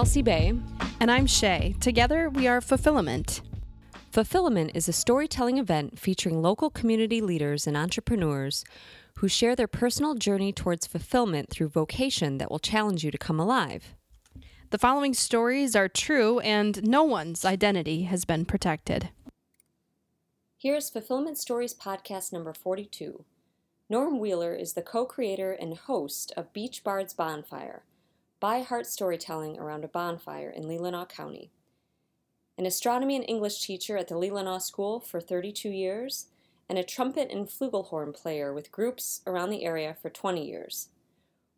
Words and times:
Kelsey 0.00 0.22
Bay. 0.22 0.54
And 0.98 1.10
I'm 1.10 1.26
Shay. 1.26 1.74
Together, 1.78 2.30
we 2.30 2.48
are 2.48 2.62
Fulfillment. 2.62 3.42
Fulfillment 4.10 4.70
is 4.74 4.88
a 4.88 4.94
storytelling 4.94 5.58
event 5.58 5.98
featuring 5.98 6.40
local 6.40 6.70
community 6.70 7.20
leaders 7.20 7.66
and 7.66 7.76
entrepreneurs 7.76 8.64
who 9.18 9.28
share 9.28 9.54
their 9.54 9.66
personal 9.66 10.14
journey 10.14 10.54
towards 10.54 10.86
fulfillment 10.86 11.50
through 11.50 11.68
vocation 11.68 12.38
that 12.38 12.50
will 12.50 12.58
challenge 12.58 13.04
you 13.04 13.10
to 13.10 13.18
come 13.18 13.38
alive. 13.38 13.94
The 14.70 14.78
following 14.78 15.12
stories 15.12 15.76
are 15.76 15.86
true, 15.86 16.38
and 16.38 16.82
no 16.82 17.02
one's 17.04 17.44
identity 17.44 18.04
has 18.04 18.24
been 18.24 18.46
protected. 18.46 19.10
Here's 20.56 20.88
Fulfillment 20.88 21.36
Stories 21.36 21.74
Podcast 21.74 22.32
number 22.32 22.54
42. 22.54 23.26
Norm 23.90 24.18
Wheeler 24.18 24.54
is 24.54 24.72
the 24.72 24.80
co 24.80 25.04
creator 25.04 25.52
and 25.52 25.76
host 25.76 26.32
of 26.38 26.54
Beach 26.54 26.82
Bard's 26.82 27.12
Bonfire, 27.12 27.82
by 28.40 28.62
heart 28.62 28.86
storytelling 28.86 29.58
around 29.58 29.84
a 29.84 29.88
bonfire 29.88 30.48
in 30.48 30.64
Leelanau 30.64 31.06
County. 31.06 31.50
An 32.56 32.64
astronomy 32.64 33.14
and 33.14 33.24
English 33.28 33.60
teacher 33.60 33.98
at 33.98 34.08
the 34.08 34.14
Leelanau 34.14 34.60
School 34.60 34.98
for 34.98 35.20
32 35.20 35.68
years, 35.68 36.28
and 36.66 36.78
a 36.78 36.82
trumpet 36.82 37.30
and 37.30 37.48
flugelhorn 37.48 38.14
player 38.14 38.54
with 38.54 38.72
groups 38.72 39.20
around 39.26 39.50
the 39.50 39.64
area 39.64 39.94
for 40.00 40.08
20 40.08 40.46
years. 40.46 40.88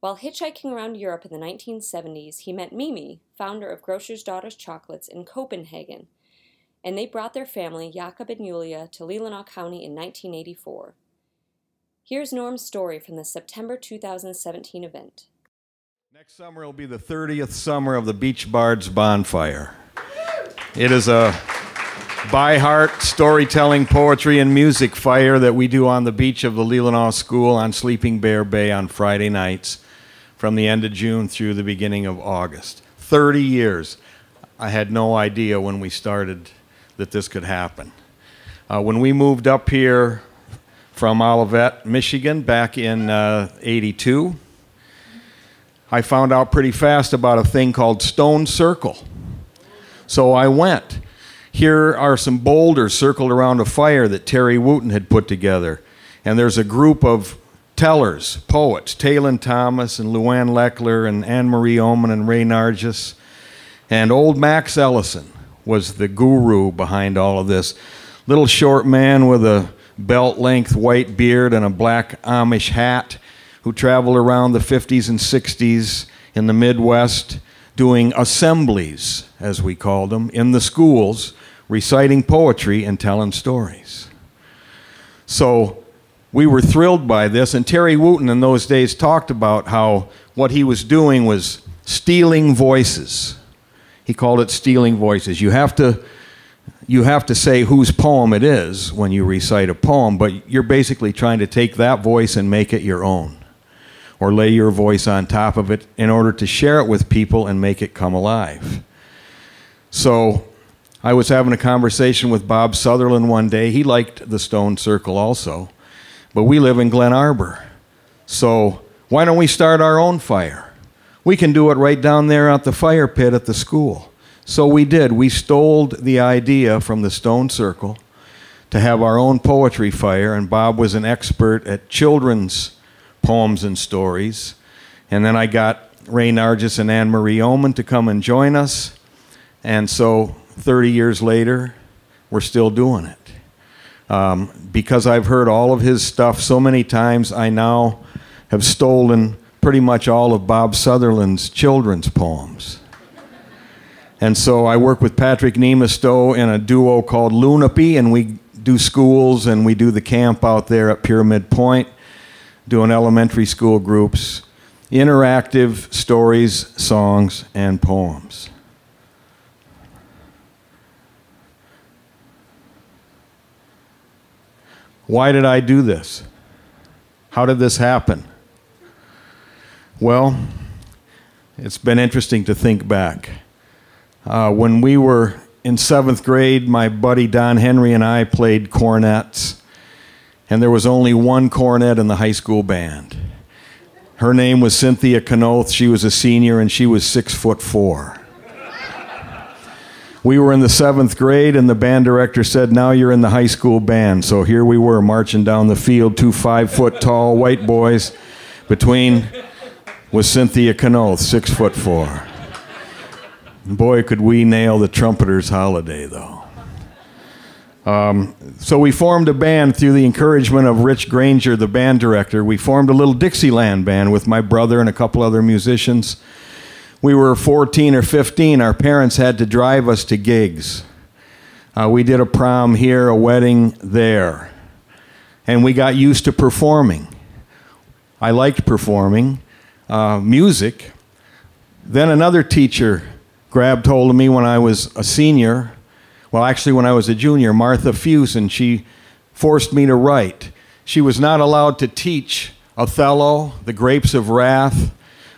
While 0.01 0.17
hitchhiking 0.17 0.73
around 0.73 0.97
Europe 0.97 1.25
in 1.25 1.31
the 1.31 1.47
1970s, 1.47 2.41
he 2.41 2.53
met 2.53 2.73
Mimi, 2.73 3.21
founder 3.39 3.69
of 3.69 3.83
Grocer's 3.83 4.25
Daughters 4.25 4.57
Chocolates 4.57 5.07
in 5.07 5.25
Copenhagen, 5.25 6.09
and 6.83 6.99
they 6.99 7.07
brought 7.07 7.33
their 7.33 7.47
family, 7.47 7.93
Jakob 7.93 8.29
and 8.29 8.45
Julia, 8.45 8.89
to 8.91 9.05
Leelanau 9.05 9.47
County 9.47 9.85
in 9.85 9.95
1984. 9.95 10.95
Here's 12.03 12.33
Norm's 12.33 12.65
story 12.65 12.99
from 12.99 13.15
the 13.15 13.25
September 13.25 13.77
2017 13.77 14.83
event. 14.83 15.27
Next 16.15 16.37
summer 16.37 16.67
will 16.67 16.75
be 16.75 16.85
the 16.85 16.99
30th 16.99 17.53
summer 17.53 17.95
of 17.95 18.05
the 18.05 18.13
Beach 18.13 18.53
Bards 18.53 18.91
Bonfire. 18.91 19.75
It 20.77 20.93
is 20.93 21.09
a 21.09 21.35
by 22.31 22.59
heart 22.59 23.01
storytelling, 23.01 23.87
poetry, 23.87 24.39
and 24.39 24.53
music 24.53 24.95
fire 24.95 25.39
that 25.39 25.55
we 25.55 25.69
do 25.69 25.89
on 25.89 26.05
the 26.05 26.13
beach 26.13 26.45
of 26.45 26.55
the 26.55 26.65
Leelanau 26.65 27.15
School 27.15 27.55
on 27.55 27.73
Sleeping 27.73 28.19
Bear 28.19 28.45
Bay 28.45 28.71
on 28.71 28.89
Friday 28.89 29.31
nights 29.31 29.83
from 30.37 30.55
the 30.55 30.69
end 30.69 30.85
of 30.85 30.93
June 30.93 31.29
through 31.29 31.55
the 31.55 31.65
beginning 31.65 32.05
of 32.05 32.21
August. 32.21 32.83
30 32.99 33.43
years. 33.43 33.97
I 34.59 34.69
had 34.69 34.93
no 34.93 35.17
idea 35.17 35.63
when 35.63 35.81
we 35.81 35.89
started 35.89 36.51
that 36.99 37.13
this 37.13 37.27
could 37.27 37.45
happen. 37.45 37.91
Uh, 38.69 38.83
when 38.83 39.01
we 39.01 39.15
moved 39.15 39.49
up 39.49 39.71
here 39.71 40.21
from 40.93 41.23
Olivet, 41.23 41.87
Michigan, 41.87 42.43
back 42.43 42.77
in 42.77 43.09
uh, 43.09 43.49
82, 43.63 44.37
I 45.95 46.01
found 46.01 46.33
out 46.33 46.51
pretty 46.51 46.71
fast 46.71 47.13
about 47.13 47.39
a 47.39 47.45
thing 47.45 47.75
called 47.75 48.01
Stone 48.01 48.47
Circle. 48.47 48.97
So 50.07 50.33
I 50.33 50.49
went. 50.49 51.01
Here 51.53 51.95
are 51.95 52.17
some 52.17 52.39
boulders 52.39 52.95
circled 52.95 53.31
around 53.31 53.61
a 53.61 53.67
fire 53.67 54.09
that 54.09 54.25
Terry 54.25 54.57
Wooten 54.57 54.89
had 54.89 55.11
put 55.11 55.29
together. 55.29 55.83
And 56.25 56.39
there's 56.39 56.57
a 56.57 56.65
group 56.65 57.05
of 57.05 57.37
tellers, 57.77 58.39
poets, 58.49 58.95
Talon 58.95 59.39
Thomas 59.39 59.99
and 59.99 60.15
Luann 60.15 60.49
Leckler 60.49 61.07
and 61.07 61.27
Anne 61.27 61.51
Marie 61.51 61.79
Oman 61.79 62.11
and 62.11 62.27
Ray 62.27 62.43
Nargis. 62.43 63.13
And 63.91 64.11
old 64.11 64.39
Max 64.39 64.79
Ellison 64.79 65.31
was 65.67 65.95
the 65.95 66.09
guru 66.09 66.73
behind 66.73 67.19
all 67.19 67.39
of 67.39 67.49
this. 67.49 67.75
Little 68.27 68.47
short 68.47 68.87
man 68.87 69.27
with 69.27 69.45
a 69.45 69.69
belt 69.99 70.39
length 70.39 70.75
white 70.75 71.19
beard 71.19 71.53
and 71.53 71.67
a 71.67 71.71
black 71.71 72.23
Amish 72.23 72.71
hat 72.71 73.19
who 73.63 73.73
traveled 73.73 74.17
around 74.17 74.53
the 74.53 74.59
50s 74.59 75.09
and 75.09 75.19
60s 75.19 76.07
in 76.35 76.47
the 76.47 76.53
Midwest 76.53 77.39
doing 77.77 78.13
assemblies, 78.17 79.29
as 79.41 79.63
we 79.63 79.75
called 79.75 80.11
them, 80.11 80.31
in 80.31 80.53
the 80.53 80.61
schools, 80.61 81.33
reciting 81.69 82.23
poetry 82.23 82.85
and 82.85 83.01
telling 83.01 83.33
stories. 83.33 84.09
So 85.27 85.85
we 86.33 86.47
were 86.47 86.61
thrilled 86.61 87.07
by 87.07 87.29
this, 87.29 87.55
and 87.55 87.67
Terry 87.67 87.97
Wooten 87.97 88.29
in 88.29 88.41
those 88.41 88.67
days 88.67 88.95
talked 88.95 89.31
about 89.31 89.69
how 89.69 90.09
what 90.35 90.51
he 90.51 90.65
was 90.65 90.85
doing 90.85 91.25
was 91.25 91.63
stealing 91.85 92.55
voices. 92.55 93.39
He 94.05 94.13
called 94.13 94.41
it 94.41 94.51
stealing 94.51 94.97
voices. 94.97 95.41
You 95.41 95.51
have 95.51 95.75
to 95.77 96.03
you 96.87 97.05
have 97.05 97.27
to 97.27 97.35
say 97.35 97.63
whose 97.63 97.91
poem 97.91 98.33
it 98.33 98.43
is 98.43 98.93
when 98.93 99.13
you 99.13 99.25
recite 99.25 99.71
a 99.71 99.75
poem, 99.75 100.19
but 100.19 100.49
you're 100.51 100.63
basically 100.63 101.13
trying 101.13 101.39
to 101.39 101.47
take 101.47 101.77
that 101.77 102.03
voice 102.03 102.37
and 102.37 102.51
make 102.51 102.73
it 102.73 102.83
your 102.83 103.05
own 103.05 103.42
or 104.23 104.33
lay 104.33 104.49
your 104.49 104.71
voice 104.71 105.09
on 105.09 105.27
top 105.27 105.57
of 105.57 105.69
it 105.69 105.85
in 105.97 106.09
order 106.09 106.31
to 106.31 106.47
share 106.47 106.79
it 106.79 106.87
with 106.87 107.09
people 107.09 107.49
and 107.49 107.61
make 107.61 107.83
it 107.83 107.93
come 107.93 108.15
alive. 108.15 108.81
So 109.91 110.45
I 111.03 111.13
was 111.13 111.29
having 111.29 111.53
a 111.53 111.57
conversation 111.57 112.31
with 112.31 112.47
Bob 112.47 112.77
Sutherland 112.77 113.29
one 113.29 113.49
day. 113.49 113.73
He 113.73 113.83
liked 113.83 114.31
the 114.31 114.39
Stone 114.39 114.77
Circle 114.77 115.19
also, 115.19 115.71
but 116.35 116.45
we 116.45 116.61
live 116.61 116.79
in 116.79 116.89
Glen 116.89 117.13
Arbor. 117.13 117.67
So 118.25 118.83
why 119.09 119.25
don't 119.25 119.37
we 119.37 119.49
start 119.49 119.81
our 119.81 119.99
own 119.99 120.21
fire? 120.21 120.73
We 121.25 121.37
can 121.37 121.53
do 121.53 121.73
it 121.73 121.75
right 121.75 122.01
down 122.01 122.29
there 122.29 122.49
at 122.49 122.63
the 122.63 122.71
fire 122.71 123.09
pit 123.09 123.35
at 123.35 123.47
the 123.47 123.55
school. 123.55 124.13
So 124.45 124.69
we 124.69 124.85
did. 124.85 125.11
We 125.11 125.31
stole 125.31 125.89
the 125.89 126.21
idea 126.21 126.81
from 126.81 127.03
the 127.03 127.11
Stone 127.11 127.49
Circle 127.49 127.99
to 128.71 128.79
have 128.79 129.03
our 129.03 129.19
own 129.19 129.41
poetry 129.41 129.91
fire, 129.91 130.33
and 130.33 130.49
Bob 130.49 130.79
was 130.79 130.95
an 130.95 131.05
expert 131.05 131.67
at 131.67 131.89
children's 131.89 132.77
poems 133.23 133.65
and 133.65 133.79
stories. 133.79 134.55
And 135.11 135.25
then 135.25 135.37
I 135.37 135.47
got 135.47 135.91
Ray 136.07 136.31
Nargis 136.31 136.79
and 136.79 136.91
Anne 136.91 137.11
Marie 137.11 137.41
Oman 137.41 137.75
to 137.75 137.85
come 137.85 138.09
and 138.09 138.23
join 138.23 138.57
us. 138.57 138.97
And 139.65 139.89
so 139.89 140.37
30 140.51 140.91
years 140.91 141.23
later, 141.23 141.75
we're 142.31 142.41
still 142.41 142.71
doing 142.71 143.07
it. 143.07 143.19
Um, 144.11 144.51
because 144.73 145.07
I've 145.07 145.27
heard 145.27 145.49
all 145.49 145.73
of 145.73 145.81
his 145.81 146.05
stuff 146.05 146.41
so 146.41 146.59
many 146.61 146.85
times, 146.85 147.33
I 147.33 147.51
now 147.51 148.01
have 148.49 148.65
stolen 148.65 149.37
pretty 149.61 149.81
much 149.81 150.09
all 150.09 150.35
of 150.35 150.47
Bob 150.47 150.75
Sutherland's 150.75 151.49
children's 151.49 152.09
poems. 152.09 152.81
And 154.21 154.37
so 154.37 154.67
I 154.67 154.77
work 154.77 155.01
with 155.01 155.17
Patrick 155.17 155.55
Nemistow 155.55 156.37
in 156.37 156.49
a 156.49 156.59
duo 156.59 157.03
called 157.03 157.33
Luunappi, 157.33 157.99
and 157.99 158.13
we 158.13 158.39
do 158.63 158.79
schools 158.79 159.47
and 159.47 159.65
we 159.65 159.75
do 159.75 159.91
the 159.91 160.01
camp 160.01 160.45
out 160.45 160.69
there 160.69 160.91
at 160.91 161.03
Pyramid 161.03 161.51
Point 161.51 161.89
doing 162.69 162.91
elementary 162.91 163.47
school 163.47 163.79
groups, 163.79 164.43
interactive 164.91 165.93
stories, 165.93 166.69
songs, 166.81 167.45
and 167.55 167.81
poems. 167.81 168.51
Why 175.07 175.33
did 175.33 175.45
I 175.45 175.61
do 175.61 175.83
this? 175.83 176.23
How 177.31 177.47
did 177.47 177.59
this 177.59 177.77
happen? 177.79 178.25
Well, 180.01 180.39
it's 181.59 181.79
been 181.79 181.99
interesting 181.99 182.45
to 182.45 182.55
think 182.55 182.87
back. 182.87 183.31
Uh, 184.25 184.53
when 184.53 184.81
we 184.81 184.97
were 184.97 185.41
in 185.65 185.77
seventh 185.77 186.25
grade, 186.25 186.69
my 186.69 186.89
buddy 186.89 187.27
Don 187.27 187.57
Henry 187.57 187.93
and 187.93 188.05
I 188.05 188.25
played 188.25 188.71
cornets 188.71 189.62
and 190.53 190.63
there 190.63 190.71
was 190.71 190.85
only 190.85 191.15
one 191.15 191.49
cornet 191.49 191.99
in 191.99 192.09
the 192.09 192.17
high 192.17 192.33
school 192.33 192.63
band. 192.63 193.17
Her 194.17 194.35
name 194.35 194.61
was 194.61 194.77
Cynthia 194.77 195.23
Kanoth. 195.23 195.73
She 195.73 195.89
was 195.89 196.05
a 196.05 196.11
senior 196.11 196.61
and 196.61 196.71
she 196.71 196.85
was 196.85 197.07
six 197.07 197.35
foot 197.35 197.63
four. 197.63 198.21
We 200.23 200.39
were 200.39 200.53
in 200.53 200.61
the 200.61 200.69
seventh 200.69 201.17
grade, 201.17 201.57
and 201.57 201.71
the 201.71 201.75
band 201.75 202.05
director 202.05 202.45
said, 202.45 202.71
Now 202.71 202.91
you're 202.91 203.11
in 203.11 203.23
the 203.23 203.31
high 203.31 203.47
school 203.47 203.81
band. 203.81 204.27
So 204.27 204.43
here 204.43 204.63
we 204.63 204.77
were 204.77 205.01
marching 205.01 205.43
down 205.43 205.69
the 205.69 205.75
field, 205.75 206.19
two 206.19 206.33
five 206.33 206.71
foot 206.71 207.01
tall 207.01 207.39
white 207.39 207.67
boys. 207.67 208.15
Between 208.69 209.27
was 210.13 210.29
Cynthia 210.29 210.75
Kanoth, 210.75 211.21
six 211.21 211.51
foot 211.51 211.75
four. 211.75 212.29
Boy, 213.65 214.03
could 214.03 214.21
we 214.21 214.45
nail 214.45 214.79
the 214.79 214.87
trumpeter's 214.87 215.49
holiday, 215.49 216.05
though. 216.05 216.42
Um, 217.85 218.37
so 218.59 218.79
we 218.79 218.93
formed 218.93 219.29
a 219.29 219.35
band 219.35 219.77
through 219.77 219.95
the 219.95 220.05
encouragement 220.05 220.69
of 220.69 220.81
Rich 220.81 221.09
Granger, 221.09 221.57
the 221.57 221.67
band 221.67 221.99
director. 221.99 222.45
We 222.45 222.57
formed 222.57 222.91
a 222.91 222.93
little 222.93 223.15
Dixieland 223.15 223.85
band 223.85 224.13
with 224.13 224.27
my 224.27 224.41
brother 224.41 224.79
and 224.79 224.89
a 224.89 224.93
couple 224.93 225.23
other 225.23 225.43
musicians. 225.43 226.17
We 227.01 227.15
were 227.15 227.35
14 227.35 227.97
or 227.97 228.03
15. 228.03 228.61
Our 228.61 228.73
parents 228.73 229.17
had 229.17 229.37
to 229.39 229.47
drive 229.47 229.89
us 229.89 230.05
to 230.05 230.17
gigs. 230.17 230.85
Uh, 231.75 231.89
we 231.89 232.05
did 232.05 232.21
a 232.21 232.27
prom 232.27 232.77
here, 232.77 233.09
a 233.09 233.17
wedding 233.17 233.71
there. 233.83 234.53
And 235.47 235.65
we 235.65 235.73
got 235.73 235.97
used 235.97 236.25
to 236.27 236.33
performing. 236.33 237.09
I 238.21 238.31
liked 238.31 238.65
performing 238.65 239.41
uh, 239.89 240.21
music. 240.21 240.93
Then 241.85 242.09
another 242.09 242.45
teacher 242.45 243.03
grabbed 243.51 243.87
hold 243.87 244.11
of 244.11 244.17
me 244.17 244.29
when 244.29 244.45
I 244.45 244.59
was 244.61 244.95
a 244.97 245.03
senior 245.03 245.73
well, 246.33 246.45
actually, 246.45 246.73
when 246.73 246.87
I 246.87 246.93
was 246.93 247.11
a 247.11 247.15
junior, 247.15 247.53
Martha 247.53 247.91
Fusen, 247.93 248.51
she 248.51 248.87
forced 249.35 249.75
me 249.75 249.85
to 249.85 249.95
write. 249.95 250.51
She 250.83 251.03
was 251.03 251.21
not 251.21 251.41
allowed 251.41 251.79
to 251.81 251.89
teach 251.89 252.53
Othello, 252.77 253.53
The 253.67 253.75
Grapes 253.75 254.15
of 254.15 254.31
Wrath, 254.31 254.95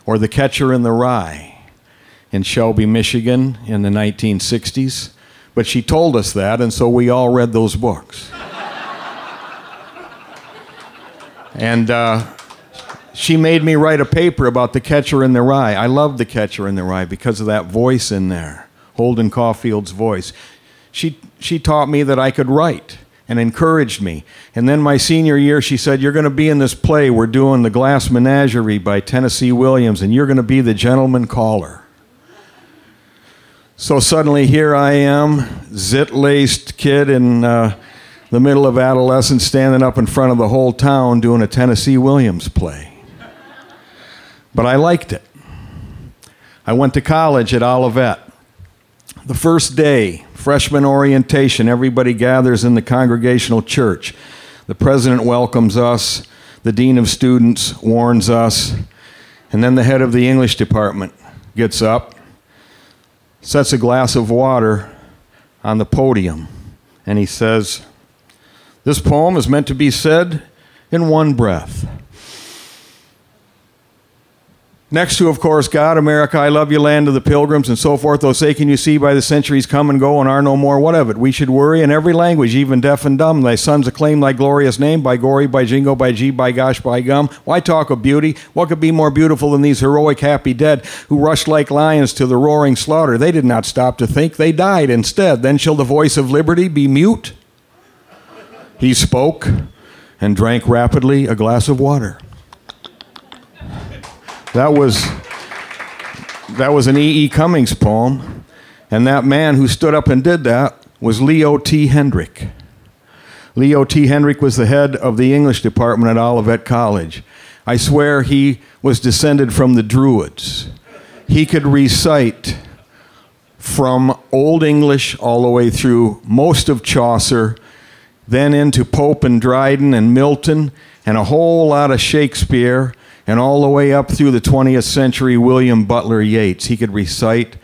or 0.06 0.18
The 0.18 0.28
Catcher 0.28 0.72
in 0.72 0.82
the 0.82 0.92
Rye. 0.92 1.50
in 2.30 2.44
Shelby, 2.44 2.86
Michigan 2.86 3.58
in 3.66 3.82
the 3.82 3.88
1960s. 3.88 5.10
But 5.54 5.66
she 5.66 5.82
told 5.82 6.16
us 6.16 6.32
that, 6.32 6.60
and 6.60 6.72
so 6.72 6.88
we 6.88 7.08
all 7.08 7.28
read 7.28 7.52
those 7.52 7.76
books. 7.76 8.30
and 11.54 11.90
uh, 11.90 12.24
she 13.12 13.36
made 13.36 13.62
me 13.62 13.76
write 13.76 14.00
a 14.00 14.04
paper 14.04 14.46
about 14.46 14.72
the 14.72 14.80
catcher 14.80 15.22
in 15.22 15.32
the 15.32 15.42
rye. 15.42 15.74
I 15.74 15.86
loved 15.86 16.18
the 16.18 16.24
catcher 16.24 16.66
in 16.66 16.74
the 16.74 16.82
rye 16.82 17.04
because 17.04 17.40
of 17.40 17.46
that 17.46 17.66
voice 17.66 18.10
in 18.10 18.28
there, 18.28 18.68
Holden 18.94 19.30
Caulfield's 19.30 19.92
voice. 19.92 20.32
She, 20.94 21.18
she 21.40 21.58
taught 21.58 21.88
me 21.88 22.04
that 22.04 22.20
I 22.20 22.30
could 22.30 22.48
write 22.48 22.98
and 23.26 23.40
encouraged 23.40 24.00
me. 24.00 24.22
And 24.54 24.68
then 24.68 24.80
my 24.80 24.96
senior 24.96 25.36
year, 25.36 25.60
she 25.60 25.76
said, 25.76 26.00
You're 26.00 26.12
going 26.12 26.22
to 26.22 26.30
be 26.30 26.48
in 26.48 26.60
this 26.60 26.72
play. 26.72 27.10
We're 27.10 27.26
doing 27.26 27.62
The 27.62 27.70
Glass 27.70 28.10
Menagerie 28.10 28.78
by 28.78 29.00
Tennessee 29.00 29.50
Williams, 29.50 30.02
and 30.02 30.14
you're 30.14 30.26
going 30.26 30.36
to 30.36 30.44
be 30.44 30.60
the 30.60 30.72
gentleman 30.72 31.26
caller. 31.26 31.82
So 33.74 33.98
suddenly 33.98 34.46
here 34.46 34.72
I 34.72 34.92
am, 34.92 35.66
zit 35.76 36.12
laced 36.12 36.76
kid 36.76 37.10
in 37.10 37.42
uh, 37.42 37.76
the 38.30 38.38
middle 38.38 38.64
of 38.64 38.78
adolescence, 38.78 39.44
standing 39.44 39.82
up 39.82 39.98
in 39.98 40.06
front 40.06 40.30
of 40.30 40.38
the 40.38 40.46
whole 40.46 40.72
town 40.72 41.20
doing 41.20 41.42
a 41.42 41.48
Tennessee 41.48 41.98
Williams 41.98 42.48
play. 42.48 42.96
But 44.54 44.66
I 44.66 44.76
liked 44.76 45.12
it. 45.12 45.22
I 46.64 46.72
went 46.72 46.94
to 46.94 47.00
college 47.00 47.52
at 47.52 47.64
Olivet. 47.64 48.23
The 49.26 49.34
first 49.34 49.74
day, 49.74 50.26
freshman 50.34 50.84
orientation, 50.84 51.66
everybody 51.66 52.12
gathers 52.12 52.62
in 52.62 52.74
the 52.74 52.82
congregational 52.82 53.62
church. 53.62 54.14
The 54.66 54.74
president 54.74 55.24
welcomes 55.24 55.78
us, 55.78 56.24
the 56.62 56.72
dean 56.72 56.98
of 56.98 57.08
students 57.08 57.80
warns 57.80 58.28
us, 58.28 58.74
and 59.50 59.64
then 59.64 59.76
the 59.76 59.82
head 59.82 60.02
of 60.02 60.12
the 60.12 60.28
English 60.28 60.56
department 60.56 61.14
gets 61.56 61.80
up, 61.80 62.14
sets 63.40 63.72
a 63.72 63.78
glass 63.78 64.14
of 64.14 64.28
water 64.28 64.94
on 65.62 65.78
the 65.78 65.86
podium, 65.86 66.46
and 67.06 67.18
he 67.18 67.24
says, 67.24 67.86
This 68.84 69.00
poem 69.00 69.38
is 69.38 69.48
meant 69.48 69.66
to 69.68 69.74
be 69.74 69.90
said 69.90 70.42
in 70.90 71.08
one 71.08 71.32
breath. 71.32 71.88
Next 74.94 75.18
to, 75.18 75.28
of 75.28 75.40
course, 75.40 75.66
God, 75.66 75.98
America, 75.98 76.38
I 76.38 76.50
love 76.50 76.70
you, 76.70 76.78
land 76.78 77.08
of 77.08 77.14
the 77.14 77.20
pilgrims, 77.20 77.68
and 77.68 77.76
so 77.76 77.96
forth, 77.96 78.20
though 78.20 78.32
can 78.32 78.68
you 78.68 78.76
see 78.76 78.96
by 78.96 79.12
the 79.12 79.20
centuries 79.20 79.66
come 79.66 79.90
and 79.90 79.98
go 79.98 80.20
and 80.20 80.28
are 80.28 80.40
no 80.40 80.56
more, 80.56 80.78
what 80.78 80.94
of 80.94 81.10
it? 81.10 81.16
We 81.16 81.32
should 81.32 81.50
worry 81.50 81.82
in 81.82 81.90
every 81.90 82.12
language, 82.12 82.54
even 82.54 82.80
deaf 82.80 83.04
and 83.04 83.18
dumb. 83.18 83.42
Thy 83.42 83.56
sons 83.56 83.88
acclaim 83.88 84.20
thy 84.20 84.34
glorious 84.34 84.78
name, 84.78 85.02
by 85.02 85.16
gory, 85.16 85.48
by 85.48 85.64
jingo, 85.64 85.96
by 85.96 86.12
gee, 86.12 86.30
by 86.30 86.52
gosh, 86.52 86.78
by 86.78 87.00
gum. 87.00 87.26
Why 87.42 87.58
talk 87.58 87.90
of 87.90 88.02
beauty? 88.02 88.36
What 88.52 88.68
could 88.68 88.78
be 88.78 88.92
more 88.92 89.10
beautiful 89.10 89.50
than 89.50 89.62
these 89.62 89.80
heroic, 89.80 90.20
happy 90.20 90.54
dead 90.54 90.86
who 91.08 91.18
rushed 91.18 91.48
like 91.48 91.72
lions 91.72 92.12
to 92.12 92.24
the 92.24 92.36
roaring 92.36 92.76
slaughter? 92.76 93.18
They 93.18 93.32
did 93.32 93.44
not 93.44 93.66
stop 93.66 93.98
to 93.98 94.06
think, 94.06 94.36
they 94.36 94.52
died 94.52 94.90
instead. 94.90 95.42
Then 95.42 95.58
shall 95.58 95.74
the 95.74 95.82
voice 95.82 96.16
of 96.16 96.30
liberty 96.30 96.68
be 96.68 96.86
mute? 96.86 97.32
He 98.78 98.94
spoke 98.94 99.48
and 100.20 100.36
drank 100.36 100.68
rapidly 100.68 101.26
a 101.26 101.34
glass 101.34 101.68
of 101.68 101.80
water. 101.80 102.20
That 104.54 104.72
was 104.72 105.04
that 106.58 106.72
was 106.72 106.86
an 106.86 106.96
E. 106.96 107.24
E. 107.24 107.28
Cummings 107.28 107.74
poem, 107.74 108.44
and 108.88 109.04
that 109.04 109.24
man 109.24 109.56
who 109.56 109.66
stood 109.66 109.94
up 109.94 110.06
and 110.06 110.22
did 110.22 110.44
that 110.44 110.80
was 111.00 111.20
Leo 111.20 111.58
T. 111.58 111.88
Hendrick. 111.88 112.50
Leo 113.56 113.82
T. 113.84 114.06
Hendrick 114.06 114.40
was 114.40 114.54
the 114.54 114.66
head 114.66 114.94
of 114.94 115.16
the 115.16 115.34
English 115.34 115.60
department 115.62 116.08
at 116.08 116.16
Olivet 116.16 116.64
College. 116.64 117.24
I 117.66 117.76
swear 117.76 118.22
he 118.22 118.60
was 118.80 119.00
descended 119.00 119.52
from 119.52 119.74
the 119.74 119.82
Druids. 119.82 120.68
He 121.26 121.46
could 121.46 121.66
recite 121.66 122.56
from 123.58 124.16
Old 124.30 124.62
English 124.62 125.18
all 125.18 125.42
the 125.42 125.50
way 125.50 125.68
through 125.68 126.22
most 126.22 126.68
of 126.68 126.84
Chaucer, 126.84 127.56
then 128.28 128.54
into 128.54 128.84
Pope 128.84 129.24
and 129.24 129.40
Dryden 129.40 129.92
and 129.94 130.14
Milton, 130.14 130.70
and 131.04 131.16
a 131.16 131.24
whole 131.24 131.66
lot 131.66 131.90
of 131.90 132.00
Shakespeare 132.00 132.94
and 133.26 133.40
all 133.40 133.62
the 133.62 133.68
way 133.68 133.92
up 133.92 134.10
through 134.10 134.30
the 134.30 134.40
20th 134.40 134.84
century 134.84 135.36
William 135.36 135.84
Butler 135.84 136.20
Yeats. 136.20 136.66
He 136.66 136.76
could 136.76 136.92
recite 136.92 137.56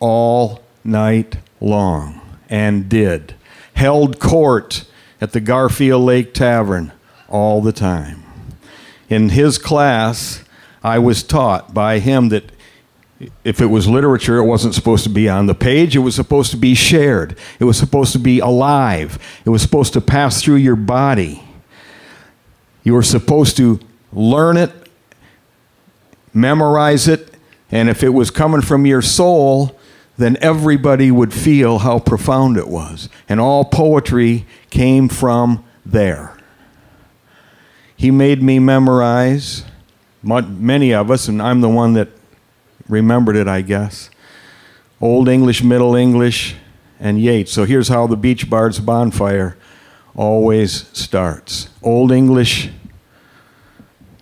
all 0.00 0.62
night 0.84 1.38
long 1.60 2.20
and 2.48 2.88
did. 2.88 3.34
Held 3.74 4.18
court 4.18 4.84
at 5.20 5.32
the 5.32 5.40
Garfield 5.40 6.02
Lake 6.02 6.34
Tavern 6.34 6.92
all 7.28 7.60
the 7.60 7.72
time. 7.72 8.22
In 9.08 9.30
his 9.30 9.58
class, 9.58 10.42
I 10.82 10.98
was 10.98 11.22
taught 11.22 11.72
by 11.72 11.98
him 11.98 12.28
that 12.30 12.50
if 13.44 13.60
it 13.60 13.66
was 13.66 13.88
literature, 13.88 14.36
it 14.38 14.44
wasn't 14.44 14.74
supposed 14.74 15.04
to 15.04 15.10
be 15.10 15.28
on 15.28 15.46
the 15.46 15.54
page. 15.54 15.96
It 15.96 16.00
was 16.00 16.14
supposed 16.14 16.50
to 16.50 16.56
be 16.56 16.74
shared. 16.74 17.36
It 17.58 17.64
was 17.64 17.78
supposed 17.78 18.12
to 18.12 18.18
be 18.18 18.40
alive. 18.40 19.18
It 19.44 19.50
was 19.50 19.62
supposed 19.62 19.94
to 19.94 20.00
pass 20.00 20.42
through 20.42 20.56
your 20.56 20.76
body. 20.76 21.42
You 22.84 22.92
were 22.94 23.02
supposed 23.02 23.56
to 23.56 23.80
learn 24.12 24.56
it 24.56 24.70
memorize 26.36 27.08
it, 27.08 27.34
and 27.70 27.88
if 27.88 28.02
it 28.02 28.10
was 28.10 28.30
coming 28.30 28.60
from 28.60 28.86
your 28.86 29.02
soul, 29.02 29.76
then 30.18 30.36
everybody 30.40 31.10
would 31.10 31.32
feel 31.32 31.78
how 31.78 31.98
profound 31.98 32.56
it 32.56 32.68
was. 32.68 33.08
And 33.28 33.40
all 33.40 33.64
poetry 33.64 34.46
came 34.70 35.08
from 35.08 35.64
there. 35.84 36.36
He 37.96 38.10
made 38.10 38.42
me 38.42 38.58
memorize, 38.58 39.64
many 40.22 40.92
of 40.92 41.10
us, 41.10 41.28
and 41.28 41.40
I'm 41.40 41.60
the 41.62 41.68
one 41.68 41.94
that 41.94 42.08
remembered 42.88 43.36
it, 43.36 43.48
I 43.48 43.62
guess. 43.62 44.10
Old 45.00 45.28
English, 45.28 45.62
Middle 45.62 45.94
English, 45.94 46.54
and 47.00 47.20
Yeats. 47.20 47.52
So 47.52 47.64
here's 47.64 47.88
how 47.88 48.06
the 48.06 48.16
Beach 48.16 48.48
Bards 48.48 48.80
bonfire 48.80 49.56
always 50.14 50.88
starts 50.96 51.68
Old 51.82 52.10
English, 52.10 52.70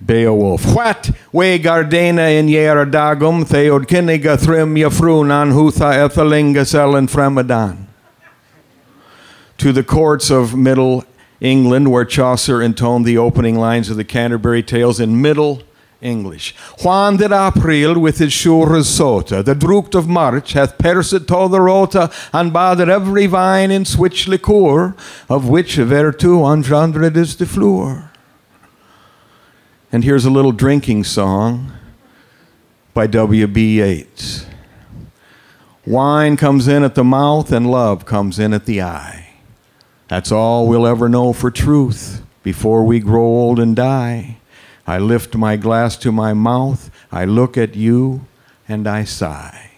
Beowulf. 0.04 0.74
What 0.74 1.10
we 1.32 1.58
gardena 1.58 2.38
in 2.38 2.46
dagum 2.46 3.46
theod 3.46 3.86
kinniga 3.86 4.38
thrym 4.38 4.74
yafrunan 4.74 5.52
hutha 5.52 6.08
ethelingas 6.08 6.74
ellen 6.74 7.06
fremadan. 7.06 7.86
To 9.58 9.72
the 9.72 9.84
courts 9.84 10.30
of 10.30 10.54
Middle 10.54 11.04
England, 11.40 11.90
where 11.90 12.04
Chaucer 12.04 12.60
intoned 12.60 13.06
the 13.06 13.16
opening 13.16 13.58
lines 13.58 13.88
of 13.88 13.96
the 13.96 14.04
Canterbury 14.04 14.62
Tales 14.62 15.00
in 15.00 15.22
Middle 15.22 15.62
English. 16.02 16.54
Juan 16.82 17.16
de 17.16 17.24
April 17.24 17.98
with 17.98 18.18
his 18.18 18.32
sure 18.32 18.66
sota, 18.80 19.42
the 19.42 19.54
drukt 19.54 19.94
of 19.94 20.06
March 20.06 20.52
hath 20.52 20.76
pierced 20.76 21.12
to 21.28 21.48
the 21.48 21.60
rota, 21.60 22.10
and 22.32 22.52
bathered 22.52 22.90
every 22.90 23.26
vine 23.26 23.70
in 23.70 23.86
switch 23.86 24.28
liqueur, 24.28 24.94
of 25.30 25.48
which 25.48 25.76
vertu 25.76 26.44
engendred 26.44 27.16
is 27.16 27.36
the 27.36 27.46
floor. 27.46 28.10
And 29.94 30.02
here's 30.02 30.24
a 30.24 30.30
little 30.30 30.50
drinking 30.50 31.04
song 31.04 31.70
by 32.94 33.06
W.B. 33.06 33.78
Yeats. 33.78 34.44
Wine 35.86 36.36
comes 36.36 36.66
in 36.66 36.82
at 36.82 36.96
the 36.96 37.04
mouth 37.04 37.52
and 37.52 37.70
love 37.70 38.04
comes 38.04 38.40
in 38.40 38.52
at 38.52 38.66
the 38.66 38.82
eye. 38.82 39.28
That's 40.08 40.32
all 40.32 40.66
we'll 40.66 40.88
ever 40.88 41.08
know 41.08 41.32
for 41.32 41.48
truth 41.48 42.24
before 42.42 42.82
we 42.82 42.98
grow 42.98 43.22
old 43.22 43.60
and 43.60 43.76
die. 43.76 44.38
I 44.84 44.98
lift 44.98 45.36
my 45.36 45.54
glass 45.56 45.96
to 45.98 46.10
my 46.10 46.32
mouth, 46.32 46.90
I 47.12 47.24
look 47.24 47.56
at 47.56 47.76
you, 47.76 48.26
and 48.68 48.88
I 48.88 49.04
sigh. 49.04 49.70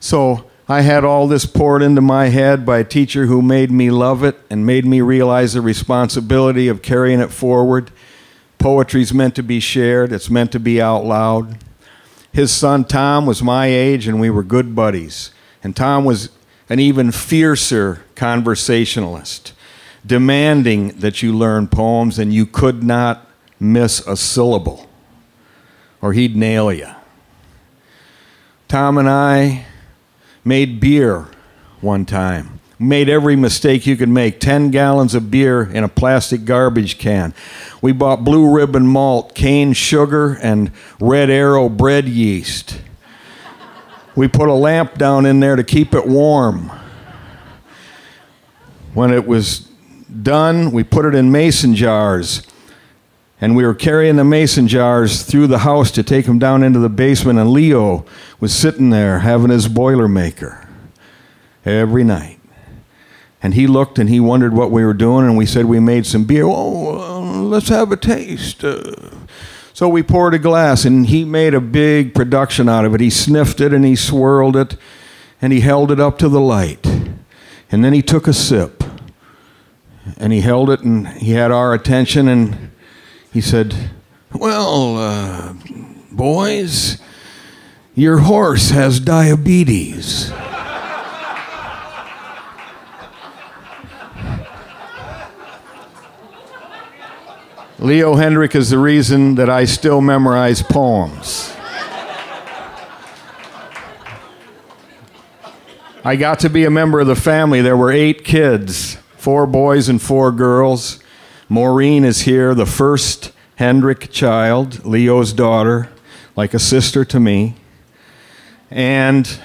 So, 0.00 0.50
I 0.68 0.80
had 0.80 1.04
all 1.04 1.28
this 1.28 1.44
poured 1.44 1.82
into 1.82 2.00
my 2.00 2.28
head 2.28 2.64
by 2.64 2.78
a 2.78 2.84
teacher 2.84 3.26
who 3.26 3.42
made 3.42 3.70
me 3.70 3.90
love 3.90 4.24
it 4.24 4.38
and 4.48 4.64
made 4.64 4.86
me 4.86 5.02
realize 5.02 5.52
the 5.52 5.60
responsibility 5.60 6.66
of 6.66 6.80
carrying 6.80 7.20
it 7.20 7.30
forward. 7.30 7.90
Poetry's 8.62 9.12
meant 9.12 9.34
to 9.34 9.42
be 9.42 9.58
shared, 9.58 10.12
it's 10.12 10.30
meant 10.30 10.52
to 10.52 10.60
be 10.60 10.80
out 10.80 11.04
loud. 11.04 11.58
His 12.32 12.52
son 12.52 12.84
Tom 12.84 13.26
was 13.26 13.42
my 13.42 13.66
age, 13.66 14.06
and 14.06 14.20
we 14.20 14.30
were 14.30 14.44
good 14.44 14.76
buddies. 14.76 15.32
And 15.64 15.74
Tom 15.74 16.04
was 16.04 16.30
an 16.68 16.78
even 16.78 17.10
fiercer 17.10 18.04
conversationalist, 18.14 19.52
demanding 20.06 20.90
that 21.00 21.24
you 21.24 21.36
learn 21.36 21.66
poems, 21.66 22.20
and 22.20 22.32
you 22.32 22.46
could 22.46 22.84
not 22.84 23.26
miss 23.58 23.98
a 24.06 24.16
syllable, 24.16 24.88
or 26.00 26.12
he'd 26.12 26.36
nail 26.36 26.72
you. 26.72 26.88
Tom 28.68 28.96
and 28.96 29.10
I 29.10 29.66
made 30.44 30.78
beer 30.78 31.26
one 31.80 32.06
time. 32.06 32.60
Made 32.82 33.08
every 33.08 33.36
mistake 33.36 33.86
you 33.86 33.96
could 33.96 34.08
make 34.08 34.40
10 34.40 34.70
gallons 34.70 35.14
of 35.14 35.30
beer 35.30 35.62
in 35.62 35.84
a 35.84 35.88
plastic 35.88 36.44
garbage 36.44 36.98
can. 36.98 37.32
We 37.80 37.92
bought 37.92 38.24
blue 38.24 38.52
ribbon 38.52 38.86
malt, 38.86 39.34
cane 39.34 39.72
sugar, 39.72 40.34
and 40.42 40.72
red 41.00 41.30
arrow 41.30 41.68
bread 41.68 42.08
yeast. 42.08 42.80
We 44.16 44.26
put 44.26 44.48
a 44.48 44.54
lamp 44.54 44.98
down 44.98 45.26
in 45.26 45.38
there 45.38 45.54
to 45.54 45.62
keep 45.62 45.94
it 45.94 46.06
warm. 46.06 46.72
When 48.94 49.12
it 49.12 49.26
was 49.26 49.60
done, 50.22 50.72
we 50.72 50.82
put 50.82 51.04
it 51.04 51.14
in 51.14 51.30
mason 51.30 51.74
jars 51.74 52.42
and 53.42 53.56
we 53.56 53.64
were 53.64 53.74
carrying 53.74 54.14
the 54.14 54.24
mason 54.24 54.68
jars 54.68 55.24
through 55.24 55.48
the 55.48 55.58
house 55.58 55.90
to 55.90 56.04
take 56.04 56.26
them 56.26 56.38
down 56.38 56.62
into 56.62 56.78
the 56.78 56.88
basement, 56.88 57.40
and 57.40 57.50
Leo 57.50 58.06
was 58.38 58.54
sitting 58.54 58.90
there 58.90 59.18
having 59.18 59.50
his 59.50 59.66
Boilermaker 59.66 60.64
every 61.64 62.04
night. 62.04 62.38
And 63.42 63.54
he 63.54 63.66
looked 63.66 63.98
and 63.98 64.08
he 64.08 64.20
wondered 64.20 64.54
what 64.54 64.70
we 64.70 64.84
were 64.84 64.94
doing, 64.94 65.26
and 65.26 65.36
we 65.36 65.46
said 65.46 65.64
we 65.64 65.80
made 65.80 66.06
some 66.06 66.24
beer. 66.24 66.44
Oh, 66.44 67.44
let's 67.48 67.68
have 67.68 67.90
a 67.90 67.96
taste. 67.96 68.62
Uh, 68.62 68.94
so 69.72 69.88
we 69.88 70.02
poured 70.02 70.34
a 70.34 70.38
glass, 70.38 70.84
and 70.84 71.06
he 71.06 71.24
made 71.24 71.54
a 71.54 71.60
big 71.60 72.14
production 72.14 72.68
out 72.68 72.84
of 72.84 72.94
it. 72.94 73.00
He 73.00 73.10
sniffed 73.10 73.60
it 73.60 73.72
and 73.72 73.84
he 73.84 73.96
swirled 73.96 74.54
it, 74.54 74.76
and 75.40 75.52
he 75.52 75.60
held 75.60 75.90
it 75.90 75.98
up 75.98 76.18
to 76.18 76.28
the 76.28 76.40
light. 76.40 76.86
And 77.70 77.84
then 77.84 77.92
he 77.92 78.02
took 78.02 78.28
a 78.28 78.32
sip, 78.32 78.84
and 80.18 80.32
he 80.32 80.42
held 80.42 80.70
it, 80.70 80.82
and 80.82 81.08
he 81.08 81.32
had 81.32 81.50
our 81.50 81.74
attention, 81.74 82.28
and 82.28 82.70
he 83.32 83.40
said, 83.40 83.90
Well, 84.32 84.98
uh, 84.98 85.54
boys, 86.12 86.98
your 87.94 88.18
horse 88.18 88.70
has 88.70 89.00
diabetes. 89.00 90.30
Leo 97.82 98.14
Hendrick 98.14 98.54
is 98.54 98.70
the 98.70 98.78
reason 98.78 99.34
that 99.34 99.50
I 99.50 99.64
still 99.64 100.00
memorize 100.00 100.62
poems. 100.62 101.52
I 106.04 106.14
got 106.14 106.38
to 106.40 106.48
be 106.48 106.64
a 106.64 106.70
member 106.70 107.00
of 107.00 107.08
the 107.08 107.16
family. 107.16 107.60
There 107.60 107.76
were 107.76 107.90
eight 107.90 108.22
kids 108.24 108.98
four 109.16 109.48
boys 109.48 109.88
and 109.88 110.00
four 110.00 110.30
girls. 110.30 111.00
Maureen 111.48 112.04
is 112.04 112.20
here, 112.20 112.54
the 112.54 112.66
first 112.66 113.32
Hendrick 113.56 114.12
child, 114.12 114.84
Leo's 114.84 115.32
daughter, 115.32 115.88
like 116.36 116.54
a 116.54 116.60
sister 116.60 117.04
to 117.06 117.18
me. 117.18 117.56
And 118.70 119.40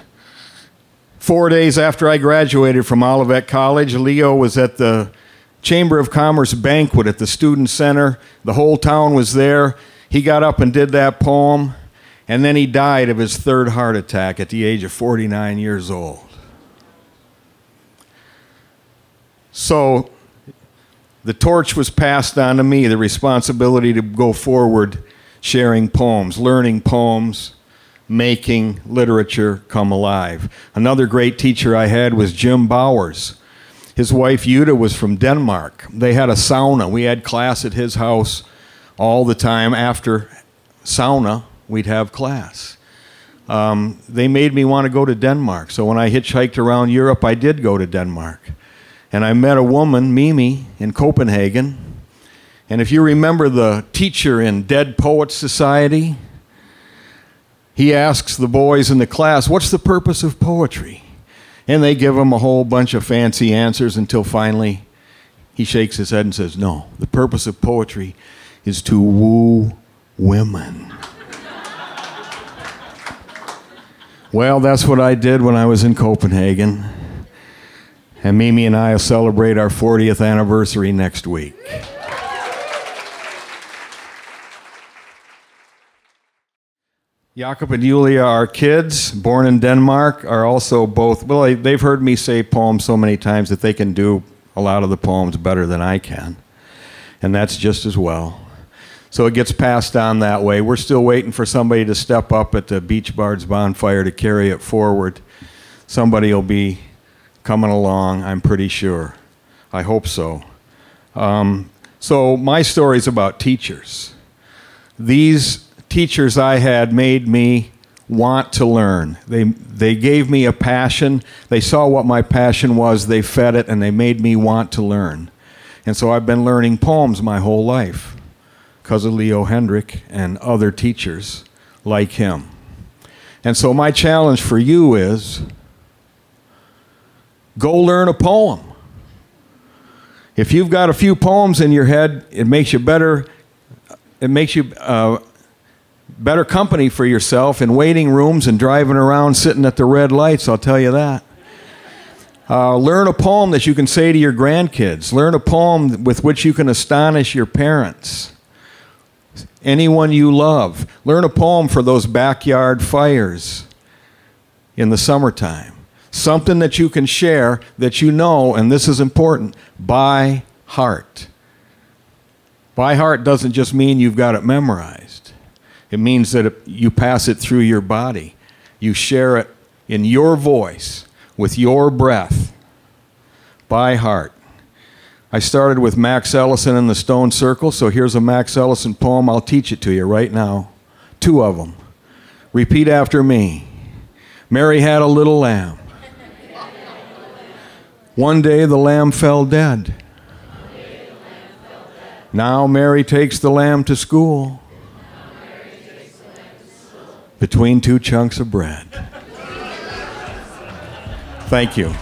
four 1.17 1.49
days 1.49 1.79
after 1.79 2.07
I 2.07 2.19
graduated 2.19 2.85
from 2.85 3.01
Olivet 3.01 3.47
College, 3.47 3.95
Leo 3.95 4.35
was 4.35 4.59
at 4.59 4.77
the 4.77 5.09
Chamber 5.61 5.99
of 5.99 6.09
Commerce 6.09 6.53
banquet 6.53 7.07
at 7.07 7.17
the 7.17 7.27
Student 7.27 7.69
Center. 7.69 8.19
The 8.43 8.53
whole 8.53 8.77
town 8.77 9.13
was 9.13 9.33
there. 9.33 9.75
He 10.09 10.21
got 10.21 10.43
up 10.43 10.59
and 10.59 10.71
did 10.71 10.91
that 10.91 11.19
poem, 11.19 11.73
and 12.27 12.43
then 12.43 12.55
he 12.55 12.65
died 12.65 13.09
of 13.09 13.17
his 13.17 13.37
third 13.37 13.69
heart 13.69 13.95
attack 13.95 14.39
at 14.39 14.49
the 14.49 14.63
age 14.63 14.83
of 14.83 14.91
49 14.91 15.57
years 15.57 15.91
old. 15.91 16.19
So 19.51 20.11
the 21.23 21.33
torch 21.33 21.75
was 21.75 21.89
passed 21.89 22.37
on 22.37 22.57
to 22.57 22.63
me, 22.63 22.87
the 22.87 22.97
responsibility 22.97 23.91
to 23.91 24.01
go 24.01 24.31
forward 24.31 25.03
sharing 25.41 25.89
poems, 25.89 26.37
learning 26.37 26.81
poems, 26.81 27.55
making 28.07 28.79
literature 28.85 29.63
come 29.67 29.91
alive. 29.91 30.53
Another 30.75 31.05
great 31.05 31.37
teacher 31.37 31.75
I 31.75 31.87
had 31.87 32.13
was 32.13 32.33
Jim 32.33 32.67
Bowers 32.67 33.37
his 33.97 34.13
wife 34.13 34.43
Yuda 34.43 34.77
was 34.77 34.95
from 34.95 35.15
Denmark. 35.15 35.87
They 35.91 36.13
had 36.13 36.29
a 36.29 36.33
sauna. 36.33 36.87
We 36.87 37.03
had 37.03 37.23
class 37.23 37.65
at 37.65 37.73
his 37.73 37.95
house 37.95 38.43
all 38.99 39.25
the 39.25 39.33
time. 39.33 39.73
After 39.73 40.29
sauna, 40.85 41.45
we'd 41.67 41.87
have 41.87 42.11
class. 42.11 42.77
Um, 43.49 43.97
they 44.07 44.27
made 44.27 44.53
me 44.53 44.63
want 44.65 44.85
to 44.85 44.89
go 44.89 45.03
to 45.03 45.15
Denmark. 45.15 45.71
So 45.71 45.83
when 45.85 45.97
I 45.97 46.11
hitchhiked 46.11 46.59
around 46.59 46.91
Europe, 46.91 47.23
I 47.23 47.33
did 47.33 47.63
go 47.63 47.79
to 47.79 47.87
Denmark. 47.87 48.51
And 49.11 49.25
I 49.25 49.33
met 49.33 49.57
a 49.57 49.63
woman, 49.63 50.13
Mimi, 50.13 50.67
in 50.77 50.93
Copenhagen. 50.93 51.79
And 52.69 52.81
if 52.81 52.91
you 52.91 53.01
remember 53.01 53.49
the 53.49 53.83
teacher 53.93 54.39
in 54.39 54.67
Dead 54.67 54.99
Poets 54.99 55.33
Society, 55.33 56.17
he 57.73 57.95
asks 57.95 58.37
the 58.37 58.47
boys 58.47 58.91
in 58.91 58.99
the 58.99 59.07
class, 59.07 59.49
What's 59.49 59.71
the 59.71 59.79
purpose 59.79 60.21
of 60.21 60.39
poetry? 60.39 61.01
And 61.67 61.83
they 61.83 61.95
give 61.95 62.15
him 62.15 62.31
a 62.31 62.37
whole 62.37 62.63
bunch 62.63 62.93
of 62.93 63.05
fancy 63.05 63.53
answers 63.53 63.97
until 63.97 64.23
finally 64.23 64.83
he 65.53 65.63
shakes 65.63 65.97
his 65.97 66.11
head 66.11 66.25
and 66.25 66.33
says, 66.33 66.57
No, 66.57 66.87
the 66.99 67.07
purpose 67.07 67.47
of 67.47 67.59
poetry 67.61 68.15
is 68.63 68.81
to 68.83 69.01
woo 69.01 69.71
women. 70.17 70.93
well, 74.31 74.59
that's 74.59 74.85
what 74.85 74.99
I 74.99 75.15
did 75.15 75.41
when 75.41 75.55
I 75.55 75.65
was 75.65 75.83
in 75.83 75.95
Copenhagen. 75.95 76.85
And 78.23 78.37
Mimi 78.37 78.65
and 78.65 78.75
I 78.75 78.93
will 78.93 78.99
celebrate 78.99 79.57
our 79.57 79.69
40th 79.69 80.25
anniversary 80.25 80.91
next 80.91 81.27
week. 81.27 81.55
Jakob 87.37 87.71
and 87.71 87.83
Julia, 87.83 88.21
our 88.21 88.47
kids, 88.47 89.11
born 89.11 89.45
in 89.45 89.59
Denmark, 89.59 90.25
are 90.25 90.43
also 90.43 90.87
both, 90.87 91.21
well, 91.21 91.55
they've 91.55 91.79
heard 91.79 92.01
me 92.01 92.15
say 92.15 92.41
poems 92.41 92.83
so 92.83 92.97
many 92.97 93.15
times 93.15 93.51
that 93.51 93.61
they 93.61 93.75
can 93.75 93.93
do 93.93 94.23
a 94.55 94.61
lot 94.61 94.81
of 94.81 94.89
the 94.89 94.97
poems 94.97 95.37
better 95.37 95.67
than 95.67 95.79
I 95.79 95.99
can. 95.99 96.35
And 97.21 97.35
that's 97.35 97.55
just 97.55 97.85
as 97.85 97.95
well. 97.95 98.41
So 99.11 99.27
it 99.27 99.35
gets 99.35 99.51
passed 99.51 99.95
on 99.95 100.17
that 100.17 100.41
way. 100.41 100.61
We're 100.61 100.77
still 100.77 101.03
waiting 101.03 101.31
for 101.31 101.45
somebody 101.45 101.85
to 101.85 101.93
step 101.93 102.31
up 102.31 102.55
at 102.55 102.69
the 102.69 102.81
Beach 102.81 103.15
Bards 103.15 103.45
bonfire 103.45 104.03
to 104.03 104.11
carry 104.11 104.49
it 104.49 104.63
forward. 104.63 105.21
Somebody 105.85 106.33
will 106.33 106.41
be 106.41 106.79
coming 107.43 107.69
along, 107.69 108.23
I'm 108.23 108.41
pretty 108.41 108.67
sure. 108.67 109.13
I 109.71 109.83
hope 109.83 110.07
so. 110.07 110.41
Um, 111.13 111.69
so 111.99 112.35
my 112.35 112.63
story 112.63 112.97
is 112.97 113.07
about 113.07 113.39
teachers. 113.39 114.15
These 114.97 115.66
teachers 115.89 116.37
I 116.37 116.57
had 116.57 116.93
made 116.93 117.27
me 117.27 117.71
want 118.09 118.53
to 118.53 118.65
learn. 118.65 119.17
They, 119.27 119.43
they 119.43 119.95
gave 119.95 120.29
me 120.29 120.45
a 120.45 120.53
passion. 120.53 121.21
They 121.49 121.59
saw 121.59 121.87
what 121.87 122.05
my 122.05 122.21
passion 122.21 122.75
was, 122.75 123.07
they 123.07 123.21
fed 123.21 123.55
it, 123.55 123.67
and 123.67 123.81
they 123.81 123.91
made 123.91 124.21
me 124.21 124.35
want 124.35 124.71
to 124.73 124.81
learn. 124.81 125.29
And 125.85 125.95
so 125.95 126.11
I've 126.11 126.25
been 126.25 126.43
learning 126.43 126.79
poems 126.79 127.21
my 127.21 127.39
whole 127.39 127.65
life 127.65 128.15
because 128.83 129.05
of 129.05 129.13
Leo 129.13 129.43
Hendrick 129.43 130.01
and 130.09 130.37
other 130.37 130.71
teachers 130.71 131.43
like 131.83 132.11
him. 132.11 132.49
And 133.43 133.55
so 133.55 133.73
my 133.73 133.91
challenge 133.91 134.41
for 134.41 134.57
you 134.57 134.95
is 134.95 135.41
go 137.57 137.75
learn 137.75 138.07
a 138.07 138.13
poem. 138.13 138.61
If 140.35 140.51
you've 140.51 140.69
got 140.69 140.89
a 140.89 140.93
few 140.93 141.15
poems 141.15 141.61
in 141.61 141.71
your 141.71 141.85
head, 141.85 142.25
it 142.31 142.45
makes 142.45 142.71
you 142.71 142.79
better. 142.79 143.25
It 144.19 144.29
makes 144.29 144.55
you 144.55 144.73
uh, 144.77 145.19
better 146.17 146.43
company 146.43 146.89
for 146.89 147.05
yourself 147.05 147.61
in 147.61 147.75
waiting 147.75 148.09
rooms 148.09 148.47
and 148.47 148.57
driving 148.57 148.95
around 148.95 149.35
sitting 149.35 149.65
at 149.65 149.75
the 149.75 149.85
red 149.85 150.11
lights, 150.11 150.47
I'll 150.47 150.57
tell 150.57 150.79
you 150.79 150.91
that. 150.91 151.23
Uh, 152.49 152.77
learn 152.77 153.07
a 153.07 153.13
poem 153.13 153.51
that 153.51 153.67
you 153.67 153.75
can 153.75 153.87
say 153.87 154.13
to 154.13 154.17
your 154.17 154.31
grandkids. 154.31 155.11
Learn 155.11 155.33
a 155.33 155.39
poem 155.39 156.05
with 156.05 156.23
which 156.23 156.45
you 156.45 156.53
can 156.53 156.69
astonish 156.69 157.35
your 157.35 157.45
parents, 157.45 158.33
anyone 159.63 160.11
you 160.11 160.33
love. 160.33 160.87
Learn 161.03 161.25
a 161.25 161.29
poem 161.29 161.67
for 161.67 161.81
those 161.81 162.05
backyard 162.05 162.81
fires 162.81 163.67
in 164.77 164.89
the 164.89 164.97
summertime. 164.97 165.73
Something 166.09 166.59
that 166.59 166.79
you 166.79 166.89
can 166.89 167.05
share 167.05 167.59
that 167.77 168.01
you 168.01 168.11
know, 168.11 168.55
and 168.55 168.71
this 168.71 168.87
is 168.87 169.01
important, 169.01 169.55
by 169.77 170.43
heart. 170.67 171.27
By 172.75 172.95
heart 172.95 173.23
doesn't 173.23 173.51
just 173.51 173.73
mean 173.73 173.99
you've 173.99 174.15
got 174.15 174.35
it 174.35 174.43
memorized. 174.43 175.33
It 175.89 175.99
means 175.99 176.31
that 176.31 176.53
you 176.65 176.91
pass 176.91 177.27
it 177.27 177.35
through 177.35 177.59
your 177.59 177.81
body. 177.81 178.35
You 178.79 178.93
share 178.93 179.37
it 179.37 179.47
in 179.87 180.03
your 180.05 180.35
voice, 180.35 181.05
with 181.37 181.57
your 181.57 181.89
breath, 181.89 182.53
by 183.69 183.95
heart. 183.95 184.33
I 185.31 185.39
started 185.39 185.79
with 185.79 185.97
Max 185.97 186.33
Ellison 186.33 186.75
and 186.75 186.89
the 186.89 186.95
Stone 186.95 187.31
Circle, 187.31 187.71
so 187.71 187.89
here's 187.89 188.15
a 188.15 188.21
Max 188.21 188.57
Ellison 188.57 188.95
poem. 188.95 189.29
I'll 189.29 189.41
teach 189.41 189.71
it 189.71 189.81
to 189.81 189.91
you 189.91 190.05
right 190.05 190.31
now. 190.31 190.69
Two 191.19 191.43
of 191.43 191.57
them. 191.57 191.75
Repeat 192.53 192.87
after 192.87 193.23
me 193.23 193.67
Mary 194.49 194.79
had 194.79 195.01
a 195.01 195.07
little 195.07 195.39
lamb. 195.39 195.77
One 198.15 198.41
day 198.41 198.65
the 198.65 198.77
lamb 198.77 199.11
fell 199.11 199.45
dead. 199.45 199.93
Now 202.33 202.65
Mary 202.65 203.03
takes 203.03 203.39
the 203.39 203.51
lamb 203.51 203.83
to 203.85 203.95
school 203.95 204.61
between 207.39 207.81
two 207.81 207.99
chunks 207.99 208.39
of 208.39 208.51
bread. 208.51 208.87
Thank 211.49 211.77
you. 211.77 211.93